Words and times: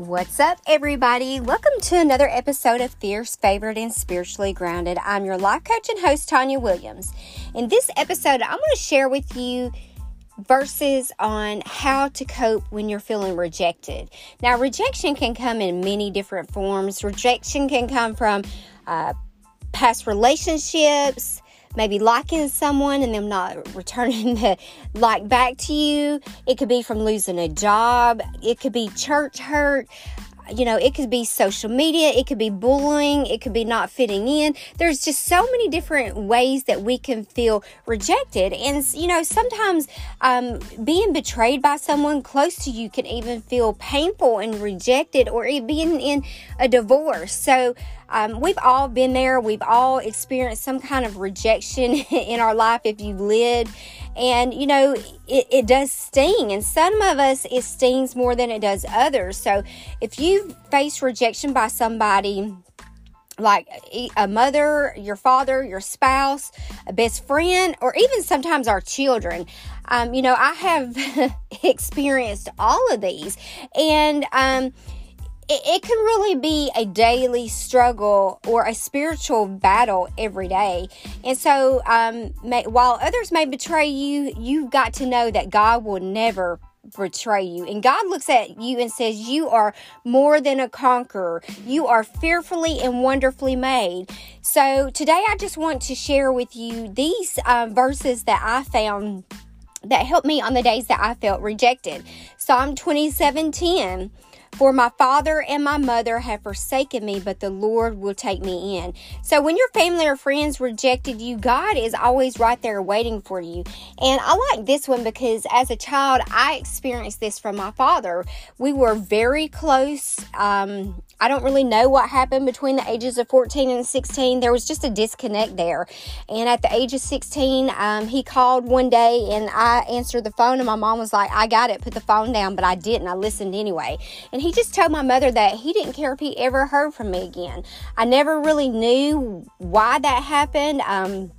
What's 0.00 0.40
up, 0.40 0.58
everybody? 0.66 1.40
Welcome 1.40 1.78
to 1.82 2.00
another 2.00 2.26
episode 2.26 2.80
of 2.80 2.94
Fierce, 2.94 3.36
Favored, 3.36 3.76
and 3.76 3.92
Spiritually 3.92 4.54
Grounded. 4.54 4.96
I'm 5.04 5.26
your 5.26 5.36
life 5.36 5.62
coach 5.64 5.90
and 5.90 5.98
host, 5.98 6.26
Tanya 6.26 6.58
Williams. 6.58 7.12
In 7.54 7.68
this 7.68 7.90
episode, 7.98 8.40
I'm 8.40 8.56
going 8.56 8.70
to 8.72 8.78
share 8.78 9.10
with 9.10 9.36
you 9.36 9.70
verses 10.38 11.12
on 11.18 11.62
how 11.66 12.08
to 12.08 12.24
cope 12.24 12.64
when 12.70 12.88
you're 12.88 12.98
feeling 12.98 13.36
rejected. 13.36 14.08
Now, 14.42 14.58
rejection 14.58 15.14
can 15.14 15.34
come 15.34 15.60
in 15.60 15.82
many 15.82 16.10
different 16.10 16.50
forms. 16.50 17.04
Rejection 17.04 17.68
can 17.68 17.86
come 17.86 18.14
from 18.14 18.44
uh, 18.86 19.12
past 19.72 20.06
relationships, 20.06 21.42
maybe 21.76 21.98
liking 21.98 22.48
someone 22.48 23.02
and 23.02 23.14
them 23.14 23.28
not 23.28 23.74
returning 23.74 24.34
the 24.36 24.56
like 24.94 25.28
back 25.28 25.56
to 25.58 25.72
you. 25.72 26.20
It 26.46 26.58
could 26.58 26.68
be 26.68 26.82
from 26.82 26.98
losing 27.00 27.38
a 27.38 27.48
job. 27.48 28.22
It 28.42 28.60
could 28.60 28.72
be 28.72 28.88
church 28.96 29.38
hurt. 29.38 29.88
You 30.52 30.64
know, 30.64 30.76
it 30.76 30.94
could 30.94 31.10
be 31.10 31.24
social 31.24 31.70
media, 31.70 32.10
it 32.10 32.26
could 32.26 32.38
be 32.38 32.50
bullying, 32.50 33.26
it 33.26 33.40
could 33.40 33.52
be 33.52 33.64
not 33.64 33.90
fitting 33.90 34.28
in. 34.28 34.54
There's 34.78 35.04
just 35.04 35.22
so 35.26 35.42
many 35.42 35.68
different 35.68 36.16
ways 36.16 36.64
that 36.64 36.82
we 36.82 36.98
can 36.98 37.24
feel 37.24 37.62
rejected. 37.86 38.52
And, 38.52 38.84
you 38.94 39.06
know, 39.06 39.22
sometimes 39.22 39.88
um, 40.20 40.60
being 40.82 41.12
betrayed 41.12 41.62
by 41.62 41.76
someone 41.76 42.22
close 42.22 42.56
to 42.64 42.70
you 42.70 42.90
can 42.90 43.06
even 43.06 43.42
feel 43.42 43.74
painful 43.74 44.38
and 44.38 44.60
rejected, 44.60 45.28
or 45.28 45.44
being 45.44 46.00
in 46.00 46.24
a 46.58 46.68
divorce. 46.68 47.32
So, 47.32 47.74
um, 48.10 48.40
we've 48.40 48.58
all 48.62 48.88
been 48.88 49.12
there. 49.12 49.40
We've 49.40 49.62
all 49.62 49.98
experienced 49.98 50.62
some 50.62 50.80
kind 50.80 51.06
of 51.06 51.18
rejection 51.18 51.92
in 52.10 52.40
our 52.40 52.54
life 52.54 52.82
if 52.84 53.00
you've 53.00 53.20
lived. 53.20 53.70
And, 54.20 54.52
you 54.52 54.66
know, 54.66 54.92
it, 55.26 55.46
it 55.50 55.66
does 55.66 55.90
sting. 55.90 56.52
And 56.52 56.62
some 56.62 57.00
of 57.00 57.18
us, 57.18 57.46
it 57.50 57.62
stings 57.64 58.14
more 58.14 58.36
than 58.36 58.50
it 58.50 58.60
does 58.60 58.84
others. 58.90 59.38
So 59.38 59.62
if 60.02 60.20
you 60.20 60.54
face 60.70 61.00
rejection 61.00 61.54
by 61.54 61.68
somebody, 61.68 62.54
like 63.38 63.66
a 64.18 64.28
mother, 64.28 64.94
your 64.98 65.16
father, 65.16 65.64
your 65.64 65.80
spouse, 65.80 66.52
a 66.86 66.92
best 66.92 67.26
friend, 67.26 67.74
or 67.80 67.94
even 67.96 68.22
sometimes 68.22 68.68
our 68.68 68.82
children. 68.82 69.46
Um, 69.86 70.12
you 70.12 70.20
know, 70.20 70.34
I 70.36 70.52
have 70.52 71.34
experienced 71.62 72.50
all 72.58 72.92
of 72.92 73.00
these. 73.00 73.38
And, 73.74 74.26
um, 74.32 74.74
it, 75.50 75.62
it 75.66 75.82
can 75.82 75.98
really 75.98 76.36
be 76.36 76.70
a 76.76 76.84
daily 76.84 77.48
struggle 77.48 78.40
or 78.46 78.66
a 78.66 78.74
spiritual 78.74 79.46
battle 79.46 80.08
every 80.16 80.46
day. 80.46 80.88
And 81.24 81.36
so, 81.36 81.82
um, 81.86 82.32
may, 82.44 82.62
while 82.64 82.98
others 83.02 83.32
may 83.32 83.46
betray 83.46 83.86
you, 83.88 84.32
you've 84.38 84.70
got 84.70 84.94
to 84.94 85.06
know 85.06 85.30
that 85.32 85.50
God 85.50 85.84
will 85.84 86.00
never 86.00 86.60
betray 86.96 87.42
you. 87.42 87.66
And 87.66 87.82
God 87.82 88.06
looks 88.08 88.30
at 88.30 88.60
you 88.60 88.78
and 88.78 88.92
says, 88.92 89.28
You 89.28 89.48
are 89.48 89.74
more 90.04 90.40
than 90.40 90.60
a 90.60 90.68
conqueror. 90.68 91.42
You 91.66 91.88
are 91.88 92.04
fearfully 92.04 92.78
and 92.80 93.02
wonderfully 93.02 93.56
made. 93.56 94.06
So 94.42 94.88
today 94.90 95.24
I 95.28 95.36
just 95.36 95.56
want 95.56 95.82
to 95.82 95.96
share 95.96 96.32
with 96.32 96.54
you 96.54 96.88
these 96.88 97.40
uh, 97.44 97.68
verses 97.70 98.22
that 98.24 98.40
I 98.44 98.62
found 98.62 99.24
that 99.82 100.06
helped 100.06 100.26
me 100.26 100.40
on 100.40 100.54
the 100.54 100.62
days 100.62 100.86
that 100.86 101.00
I 101.00 101.14
felt 101.14 101.40
rejected. 101.40 102.04
Psalm 102.36 102.74
27 102.76 103.50
10. 103.50 104.10
For 104.52 104.72
my 104.72 104.90
father 104.98 105.42
and 105.48 105.64
my 105.64 105.78
mother 105.78 106.18
have 106.18 106.42
forsaken 106.42 107.04
me, 107.04 107.18
but 107.18 107.40
the 107.40 107.50
Lord 107.50 107.98
will 107.98 108.14
take 108.14 108.42
me 108.42 108.78
in. 108.78 108.92
So 109.22 109.40
when 109.40 109.56
your 109.56 109.68
family 109.68 110.06
or 110.06 110.16
friends 110.16 110.60
rejected 110.60 111.20
you, 111.20 111.38
God 111.38 111.76
is 111.78 111.94
always 111.94 112.38
right 112.38 112.60
there 112.60 112.82
waiting 112.82 113.22
for 113.22 113.40
you. 113.40 113.64
And 114.00 114.20
I 114.22 114.36
like 114.52 114.66
this 114.66 114.86
one 114.86 115.02
because 115.02 115.46
as 115.50 115.70
a 115.70 115.76
child, 115.76 116.22
I 116.30 116.56
experienced 116.56 117.20
this 117.20 117.38
from 117.38 117.56
my 117.56 117.70
father. 117.70 118.24
We 118.58 118.72
were 118.72 118.94
very 118.94 119.48
close. 119.48 120.18
Um, 120.34 121.02
I 121.22 121.28
don't 121.28 121.44
really 121.44 121.64
know 121.64 121.88
what 121.88 122.08
happened 122.08 122.46
between 122.46 122.76
the 122.76 122.90
ages 122.90 123.18
of 123.18 123.28
14 123.28 123.68
and 123.70 123.86
16. 123.86 124.40
There 124.40 124.52
was 124.52 124.64
just 124.64 124.84
a 124.84 124.90
disconnect 124.90 125.56
there. 125.56 125.86
And 126.30 126.48
at 126.48 126.62
the 126.62 126.72
age 126.72 126.94
of 126.94 127.00
16, 127.00 127.70
um, 127.76 128.08
he 128.08 128.22
called 128.22 128.64
one 128.64 128.88
day 128.88 129.28
and 129.30 129.50
I 129.52 129.80
answered 129.80 130.24
the 130.24 130.30
phone, 130.30 130.58
and 130.58 130.66
my 130.66 130.76
mom 130.76 130.98
was 130.98 131.12
like, 131.12 131.30
I 131.30 131.46
got 131.46 131.68
it, 131.68 131.82
put 131.82 131.92
the 131.92 132.00
phone 132.00 132.32
down, 132.32 132.56
but 132.56 132.64
I 132.64 132.74
didn't. 132.74 133.06
I 133.06 133.14
listened 133.14 133.54
anyway. 133.54 133.98
And 134.32 134.39
he 134.40 134.52
just 134.52 134.74
told 134.74 134.90
my 134.90 135.02
mother 135.02 135.30
that 135.30 135.56
he 135.56 135.72
didn't 135.72 135.92
care 135.92 136.12
if 136.12 136.20
he 136.20 136.36
ever 136.38 136.66
heard 136.66 136.94
from 136.94 137.10
me 137.10 137.24
again. 137.24 137.64
I 137.96 138.04
never 138.04 138.40
really 138.40 138.68
knew 138.68 139.46
why 139.58 139.98
that 139.98 140.22
happened. 140.22 140.80
Um, 140.82 141.32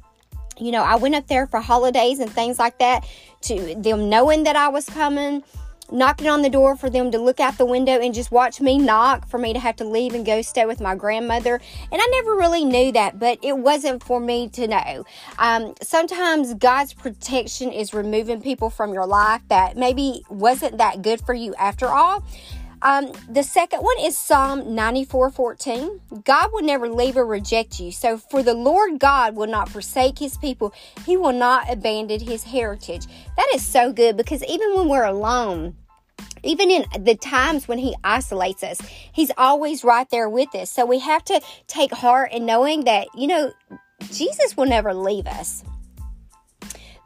you 0.59 0.72
know, 0.72 0.84
I 0.84 0.95
went 0.95 1.16
up 1.16 1.28
there 1.28 1.47
for 1.47 1.59
holidays 1.59 2.19
and 2.19 2.31
things 2.31 2.59
like 2.59 2.78
that 2.79 3.07
to 3.41 3.75
them 3.75 4.09
knowing 4.09 4.44
that 4.44 4.56
I 4.56 4.69
was 4.69 4.85
coming 4.85 5.44
knocking 5.91 6.28
on 6.28 6.41
the 6.41 6.50
door 6.50 6.75
for 6.75 6.90
them 6.90 7.11
to 7.11 7.17
look 7.19 7.40
out 7.40 7.57
the 7.57 7.66
window 7.66 8.00
and 8.00 8.13
just 8.13 8.31
watch 8.31 8.61
me 8.61 8.78
knock 8.78 9.28
for 9.28 9.38
me 9.38 9.53
to 9.53 9.59
have 9.59 9.75
to 9.75 9.84
leave 9.84 10.13
and 10.13 10.25
go 10.25 10.41
stay 10.41 10.66
with 10.66 10.79
my 10.79 10.95
grandmother. 10.95 11.59
And 11.91 12.01
I 12.01 12.07
never 12.11 12.35
really 12.35 12.63
knew 12.63 12.91
that, 12.94 13.19
but 13.19 13.40
it 13.44 13.57
wasn't 13.57 14.03
for 14.03 14.19
me 14.19 14.47
to 14.50 14.67
know. 14.67 15.06
Um, 15.38 15.75
sometimes 15.81 16.53
God's 16.53 16.94
protection 16.94 17.72
is 17.72 17.94
removing 17.94 18.41
people 18.41 18.69
from 18.69 18.94
your 18.94 19.06
life 19.06 19.41
that 19.50 19.75
maybe 19.75 20.23
wasn't 20.29 20.78
that 20.78 21.01
good 21.01 21.22
for 21.22 21.34
you 21.34 21.53
after 21.56 21.88
all. 21.88 22.23
Um, 22.83 23.11
the 23.29 23.43
second 23.43 23.81
one 23.81 23.99
is 23.99 24.17
Psalm 24.17 24.73
94 24.73 25.29
14. 25.29 26.01
God 26.23 26.49
will 26.51 26.63
never 26.63 26.89
leave 26.89 27.15
or 27.15 27.25
reject 27.25 27.79
you. 27.79 27.91
So, 27.91 28.17
for 28.17 28.41
the 28.41 28.53
Lord 28.53 28.99
God 28.99 29.35
will 29.35 29.47
not 29.47 29.69
forsake 29.69 30.17
his 30.17 30.37
people, 30.37 30.73
he 31.05 31.15
will 31.15 31.33
not 31.33 31.71
abandon 31.71 32.19
his 32.19 32.43
heritage. 32.43 33.05
That 33.37 33.47
is 33.53 33.63
so 33.63 33.93
good 33.93 34.17
because 34.17 34.43
even 34.45 34.75
when 34.75 34.89
we're 34.89 35.03
alone, 35.03 35.75
even 36.43 36.71
in 36.71 36.85
the 36.99 37.15
times 37.15 37.67
when 37.67 37.77
he 37.77 37.95
isolates 38.03 38.63
us, 38.63 38.79
he's 39.11 39.31
always 39.37 39.83
right 39.83 40.09
there 40.09 40.29
with 40.29 40.53
us. 40.55 40.71
So 40.71 40.85
we 40.85 40.99
have 40.99 41.23
to 41.25 41.39
take 41.67 41.93
heart 41.93 42.31
in 42.31 42.45
knowing 42.45 42.85
that, 42.85 43.07
you 43.15 43.27
know, 43.27 43.51
Jesus 44.11 44.57
will 44.57 44.65
never 44.65 44.93
leave 44.93 45.27
us. 45.27 45.63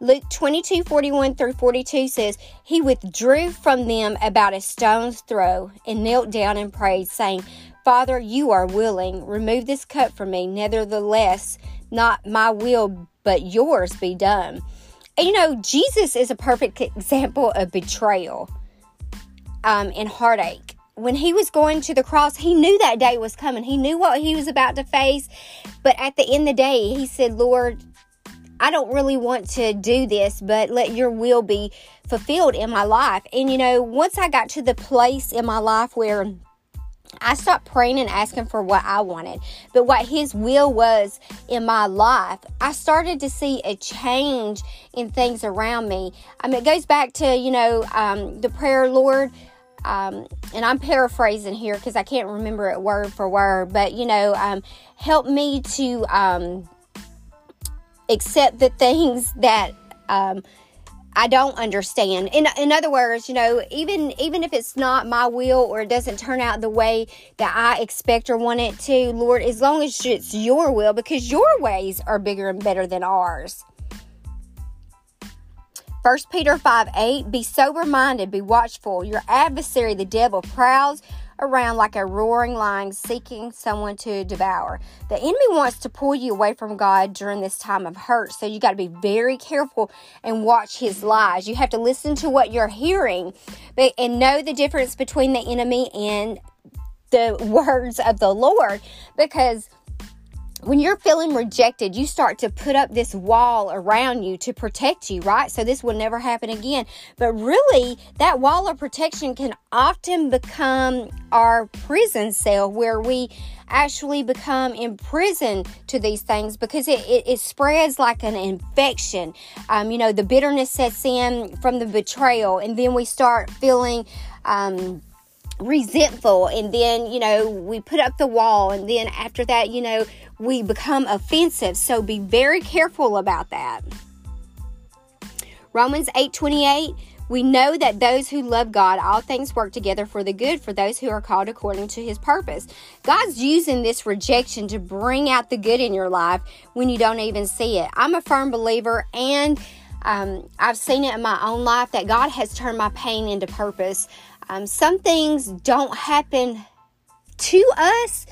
Luke 0.06 0.30
22 0.30 0.84
41 0.84 1.34
through 1.34 1.54
42 1.54 2.08
says, 2.10 2.38
He 2.64 2.80
withdrew 2.80 3.50
from 3.50 3.88
them 3.88 4.18
about 4.22 4.54
a 4.54 4.62
stone's 4.62 5.22
throw 5.22 5.72
and 5.88 6.04
knelt 6.04 6.30
down 6.30 6.58
and 6.58 6.72
prayed, 6.72 7.08
saying, 7.08 7.44
Father, 7.84 8.20
you 8.20 8.52
are 8.52 8.68
willing. 8.68 9.26
Remove 9.26 9.66
this 9.66 9.84
cup 9.84 10.16
from 10.16 10.30
me. 10.30 10.46
Nevertheless, 10.46 11.58
not 11.90 12.24
my 12.24 12.52
will, 12.52 13.08
but 13.24 13.42
yours 13.42 13.96
be 13.96 14.14
done. 14.14 14.62
And 15.18 15.26
you 15.26 15.34
know, 15.34 15.56
Jesus 15.56 16.16
is 16.16 16.30
a 16.30 16.36
perfect 16.36 16.82
example 16.82 17.50
of 17.56 17.72
betrayal 17.72 18.48
um, 19.64 19.92
and 19.96 20.08
heartache. 20.08 20.76
When 20.94 21.16
he 21.16 21.34
was 21.34 21.50
going 21.50 21.82
to 21.82 21.96
the 21.96 22.04
cross, 22.04 22.38
he 22.38 22.54
knew 22.54 22.78
that 22.78 23.00
day 23.00 23.18
was 23.18 23.36
coming. 23.36 23.64
He 23.64 23.76
knew 23.76 23.98
what 23.98 24.22
he 24.22 24.36
was 24.36 24.48
about 24.48 24.76
to 24.76 24.84
face. 24.84 25.28
But 25.82 25.96
at 25.98 26.16
the 26.16 26.32
end 26.32 26.48
of 26.48 26.56
the 26.56 26.62
day, 26.62 26.94
he 26.94 27.08
said, 27.08 27.34
Lord, 27.34 27.84
I 28.66 28.72
don't 28.72 28.92
really 28.92 29.16
want 29.16 29.48
to 29.52 29.76
do 29.76 30.08
this, 30.08 30.42
but 30.42 30.72
let 30.72 30.92
your 30.92 31.12
will 31.12 31.44
be 31.44 31.72
fulfilled 32.08 32.56
in 32.56 32.72
my 32.72 32.82
life. 32.82 33.22
And 33.32 33.48
you 33.48 33.60
know, 33.60 33.84
once 33.84 34.18
I 34.18 34.28
got 34.28 34.50
to 34.50 34.64
the 34.64 34.74
place 34.74 35.32
in 35.32 35.46
my 35.46 35.60
life 35.60 35.96
where 35.96 36.34
I 37.22 37.36
stopped 37.36 37.66
praying 37.66 38.00
and 38.00 38.10
asking 38.10 38.48
for 38.48 38.64
what 38.64 38.84
I 38.84 39.02
wanted, 39.02 39.40
but 39.72 39.86
what 39.86 40.08
His 40.08 40.34
will 40.34 40.74
was 40.74 41.20
in 41.48 41.68
my 41.68 41.86
life. 41.86 42.40
I 42.60 42.72
started 42.72 43.20
to 43.20 43.30
see 43.30 43.62
a 43.64 43.76
change 43.76 44.64
in 44.96 45.12
things 45.12 45.44
around 45.44 45.88
me. 45.88 46.12
I 46.40 46.48
mean, 46.48 46.58
it 46.58 46.66
goes 46.66 46.88
back 46.88 47.14
to, 47.14 47.36
you 47.36 47.52
know, 47.52 47.86
um, 47.94 48.42
the 48.42 48.50
prayer, 48.50 48.90
Lord, 48.90 49.32
um, 49.84 50.26
and 50.56 50.66
I'm 50.66 50.80
paraphrasing 50.80 51.54
here 51.54 51.76
because 51.76 51.96
I 51.96 52.02
can't 52.02 52.28
remember 52.28 52.72
it 52.72 52.82
word 52.82 53.14
for 53.14 53.30
word, 53.30 53.72
but 53.72 53.94
you 53.94 54.08
know, 54.08 54.34
um, 54.34 54.64
help 54.96 55.28
me 55.28 55.62
to 55.62 56.04
um, 56.10 56.68
accept 58.10 58.60
the 58.60 58.70
things 58.70 59.34
that 59.38 59.72
um, 60.10 60.44
I 61.16 61.28
don't 61.28 61.58
understand. 61.58 62.30
In 62.34 62.48
in 62.58 62.72
other 62.72 62.92
words, 62.92 63.30
you 63.30 63.36
know, 63.36 63.64
even 63.72 64.14
even 64.20 64.44
if 64.44 64.52
it's 64.54 64.76
not 64.76 65.08
my 65.08 65.28
will 65.28 65.60
or 65.60 65.82
it 65.82 65.90
doesn't 65.90 66.20
turn 66.20 66.42
out 66.42 66.62
the 66.62 66.70
way 66.70 67.08
that 67.38 67.54
I 67.56 67.82
expect 67.82 68.30
or 68.30 68.38
want 68.38 68.60
it 68.60 68.78
to, 68.80 69.12
Lord, 69.12 69.42
as 69.42 69.62
long 69.62 69.82
as 69.82 70.06
it's 70.06 70.34
your 70.34 70.72
will, 70.72 70.94
because 70.94 71.32
your 71.32 71.60
ways 71.60 72.02
are 72.06 72.20
bigger 72.20 72.50
and 72.50 72.62
better 72.62 72.86
than 72.86 73.04
ours. 73.04 73.64
1 76.02 76.18
Peter 76.32 76.58
5 76.60 76.90
8, 76.96 77.32
be 77.32 77.42
sober 77.42 77.84
minded, 77.84 78.30
be 78.30 78.42
watchful. 78.42 79.04
Your 79.04 79.24
adversary, 79.28 79.96
the 79.96 80.06
devil, 80.06 80.42
prowls 80.42 81.02
around 81.40 81.78
like 81.78 81.96
a 81.96 82.06
roaring 82.06 82.54
lion 82.54 82.92
seeking 82.92 83.52
someone 83.52 83.96
to 83.98 84.24
devour. 84.24 84.80
The 85.10 85.18
enemy 85.18 85.38
wants 85.50 85.80
to 85.80 85.90
pull 85.90 86.16
you 86.16 86.34
away 86.34 86.54
from 86.54 86.78
God 86.78 87.14
during 87.14 87.42
this 87.42 87.58
time 87.58 87.86
of 87.86 87.96
hurt. 87.96 88.32
So 88.32 88.46
you 88.46 88.60
got 88.60 88.72
to 88.72 88.78
be 88.78 88.88
very 88.88 89.38
careful 89.38 89.92
and 90.24 90.44
watch 90.44 90.80
his 90.80 91.04
lies. 91.04 91.48
You 91.48 91.56
have 91.56 91.70
to 91.72 91.78
listen 91.78 92.16
to 92.16 92.30
what 92.30 92.52
you're 92.52 92.68
hearing 92.68 93.34
but, 93.76 93.94
and 93.98 94.20
know 94.20 94.42
the 94.42 94.54
difference 94.54 94.96
between 94.96 95.34
the 95.34 95.40
enemy 95.40 95.90
and 95.94 96.40
the 97.12 97.38
words 97.42 98.00
of 98.00 98.20
the 98.20 98.34
Lord 98.34 98.82
because 99.18 99.70
when 100.66 100.80
you're 100.80 100.98
feeling 100.98 101.36
rejected, 101.36 101.96
you 101.96 102.08
start 102.08 102.40
to 102.40 102.50
put 102.50 102.76
up 102.76 102.92
this 102.92 103.14
wall 103.14 103.72
around 103.72 104.24
you 104.24 104.36
to 104.38 104.52
protect 104.52 105.12
you, 105.12 105.22
right? 105.22 105.52
So 105.52 105.64
this 105.64 105.84
will 105.84 105.94
never 105.94 106.18
happen 106.18 106.50
again. 106.50 106.88
But 107.18 107.34
really, 107.34 108.00
that 108.18 108.40
wall 108.40 108.68
of 108.68 108.80
protection 108.80 109.36
can 109.36 109.54
often 109.72 110.32
become 110.32 111.10
our 111.32 111.68
prison 111.68 112.32
cell 112.32 112.72
where 112.72 113.00
we 113.00 113.30
actually 113.70 114.24
become 114.24 114.74
imprisoned 114.74 115.68
to 115.88 116.00
these 116.00 116.24
things 116.24 116.58
because 116.58 116.88
it, 116.88 117.00
it, 117.08 117.28
it 117.28 117.40
spreads 117.40 118.00
like 118.00 118.24
an 118.24 118.36
infection. 118.36 119.36
Um, 119.70 119.92
you 119.92 120.00
know, 120.00 120.12
the 120.12 120.24
bitterness 120.24 120.72
sets 120.72 121.06
in 121.06 121.56
from 121.58 121.78
the 121.78 121.86
betrayal, 121.86 122.58
and 122.58 122.78
then 122.78 122.96
we 122.96 123.06
start 123.06 123.52
feeling. 123.52 124.06
Um, 124.46 125.02
resentful 125.60 126.48
and 126.48 126.74
then 126.74 127.12
you 127.12 127.20
know 127.20 127.50
we 127.50 127.80
put 127.80 128.00
up 128.00 128.18
the 128.18 128.28
wall 128.28 128.72
and 128.72 128.90
then 128.90 129.08
after 129.08 129.46
that 129.46 129.70
you 129.70 129.82
know 129.82 130.06
we 130.38 130.62
become 130.62 131.08
offensive 131.08 131.78
so 131.78 132.02
be 132.02 132.20
very 132.20 132.60
careful 132.60 133.18
about 133.18 133.50
that 133.52 133.82
romans 135.72 136.10
8 136.14 136.34
28 136.34 136.94
we 137.28 137.42
know 137.42 137.76
that 137.78 138.00
those 138.00 138.30
who 138.30 138.44
love 138.44 138.72
God, 138.72 139.00
all 139.00 139.20
things 139.20 139.56
work 139.56 139.74
together 139.74 140.06
for 140.06 140.24
the 140.24 140.34
good 140.34 140.62
for 140.62 140.74
those 140.74 141.00
who 141.00 141.10
are 141.10 141.22
called 141.22 141.50
according 141.50 141.88
to 141.90 142.04
his 142.04 142.20
purpose. 142.20 142.68
God's 143.02 143.42
using 143.42 143.82
this 143.82 144.06
rejection 144.06 144.68
to 144.68 144.80
bring 144.80 145.30
out 145.30 145.50
the 145.50 145.58
good 145.58 145.80
in 145.80 145.94
your 145.94 146.10
life 146.10 146.42
when 146.74 146.88
you 146.88 147.00
don't 147.00 147.20
even 147.20 147.48
see 147.48 147.80
it. 147.80 147.90
I'm 147.96 148.14
a 148.14 148.22
firm 148.22 148.52
believer 148.52 149.08
and 149.14 149.60
um, 150.04 150.48
I've 150.60 150.78
seen 150.78 151.04
it 151.04 151.16
in 151.16 151.24
my 151.24 151.40
own 151.42 151.64
life 151.64 151.92
that 151.94 152.06
God 152.06 152.30
has 152.30 152.54
turned 152.54 152.78
my 152.78 152.90
pain 152.90 153.28
into 153.28 153.48
purpose. 153.48 154.08
Um, 154.50 154.68
some 154.68 155.00
things 155.00 155.48
don't 155.48 155.96
happen 155.96 156.64
to 157.38 157.72
us 157.78 158.26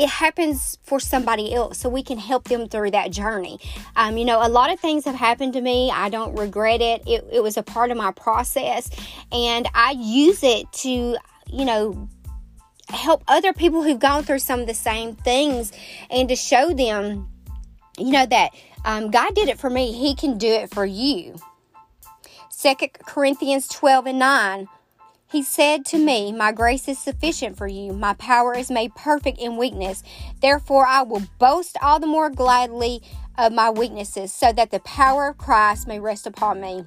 it 0.00 0.08
happens 0.08 0.78
for 0.82 0.98
somebody 0.98 1.54
else 1.54 1.78
so 1.78 1.88
we 1.90 2.02
can 2.02 2.16
help 2.16 2.44
them 2.44 2.68
through 2.68 2.90
that 2.92 3.10
journey. 3.10 3.58
Um, 3.96 4.16
you 4.16 4.24
know 4.24 4.44
a 4.44 4.48
lot 4.48 4.72
of 4.72 4.80
things 4.80 5.04
have 5.04 5.14
happened 5.14 5.52
to 5.52 5.60
me. 5.60 5.90
I 5.90 6.08
don't 6.08 6.34
regret 6.36 6.80
it. 6.80 7.02
it 7.06 7.26
it 7.30 7.42
was 7.42 7.58
a 7.58 7.62
part 7.62 7.90
of 7.90 7.96
my 7.96 8.12
process 8.12 8.90
and 9.30 9.68
i 9.74 9.92
use 9.92 10.42
it 10.42 10.70
to 10.72 11.16
you 11.46 11.64
know 11.64 12.08
help 12.88 13.22
other 13.28 13.52
people 13.52 13.82
who've 13.82 13.98
gone 13.98 14.24
through 14.24 14.38
some 14.38 14.60
of 14.60 14.66
the 14.66 14.74
same 14.74 15.14
things 15.14 15.70
and 16.10 16.28
to 16.28 16.36
show 16.36 16.72
them 16.72 17.28
you 17.98 18.10
know 18.10 18.26
that 18.26 18.50
um, 18.86 19.10
god 19.10 19.34
did 19.34 19.48
it 19.50 19.58
for 19.58 19.68
me. 19.68 19.92
He 19.92 20.14
can 20.14 20.38
do 20.38 20.48
it 20.48 20.72
for 20.72 20.86
you. 20.86 21.36
Second 22.48 22.90
corinthians 23.06 23.68
12 23.68 24.06
and 24.06 24.18
9 24.18 24.68
he 25.30 25.44
said 25.44 25.84
to 25.86 25.98
me, 25.98 26.32
My 26.32 26.50
grace 26.50 26.88
is 26.88 26.98
sufficient 26.98 27.56
for 27.56 27.68
you. 27.68 27.92
My 27.92 28.14
power 28.14 28.52
is 28.52 28.68
made 28.68 28.94
perfect 28.96 29.38
in 29.38 29.56
weakness. 29.56 30.02
Therefore, 30.42 30.86
I 30.86 31.02
will 31.02 31.22
boast 31.38 31.76
all 31.80 32.00
the 32.00 32.08
more 32.08 32.30
gladly 32.30 33.00
of 33.38 33.52
my 33.52 33.70
weaknesses, 33.70 34.32
so 34.34 34.52
that 34.52 34.72
the 34.72 34.80
power 34.80 35.28
of 35.28 35.38
Christ 35.38 35.86
may 35.86 36.00
rest 36.00 36.26
upon 36.26 36.60
me. 36.60 36.84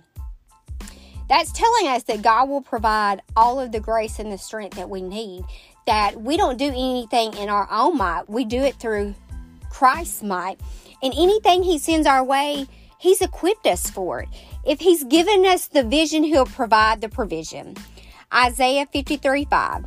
That's 1.30 1.54
telling 1.54 1.88
us 1.88 2.04
that 2.04 2.22
God 2.22 2.50
will 2.50 2.62
provide 2.62 3.22
all 3.36 3.62
of 3.62 3.72
the 3.72 3.80
grace 3.80 4.20
and 4.20 4.30
the 4.30 4.38
strength 4.38 4.76
that 4.76 4.90
we 4.90 5.02
need. 5.02 5.46
That 5.88 6.22
we 6.22 6.36
don't 6.36 6.58
do 6.58 6.68
anything 6.68 7.34
in 7.36 7.48
our 7.48 7.68
own 7.72 7.98
might, 7.98 8.30
we 8.30 8.44
do 8.44 8.62
it 8.62 8.76
through 8.76 9.16
Christ's 9.70 10.22
might. 10.22 10.60
And 11.02 11.14
anything 11.18 11.64
He 11.64 11.78
sends 11.78 12.06
our 12.06 12.24
way, 12.24 12.68
He's 13.00 13.22
equipped 13.22 13.68
us 13.68 13.90
for 13.90 14.22
it. 14.22 14.30
If 14.66 14.82
He's 14.82 15.06
given 15.06 15.46
us 15.46 15.68
the 15.68 15.84
vision, 15.84 16.24
He'll 16.24 16.46
provide 16.46 17.00
the 17.00 17.08
provision. 17.08 17.78
Isaiah 18.34 18.88
53 18.92 19.46
5. 19.46 19.86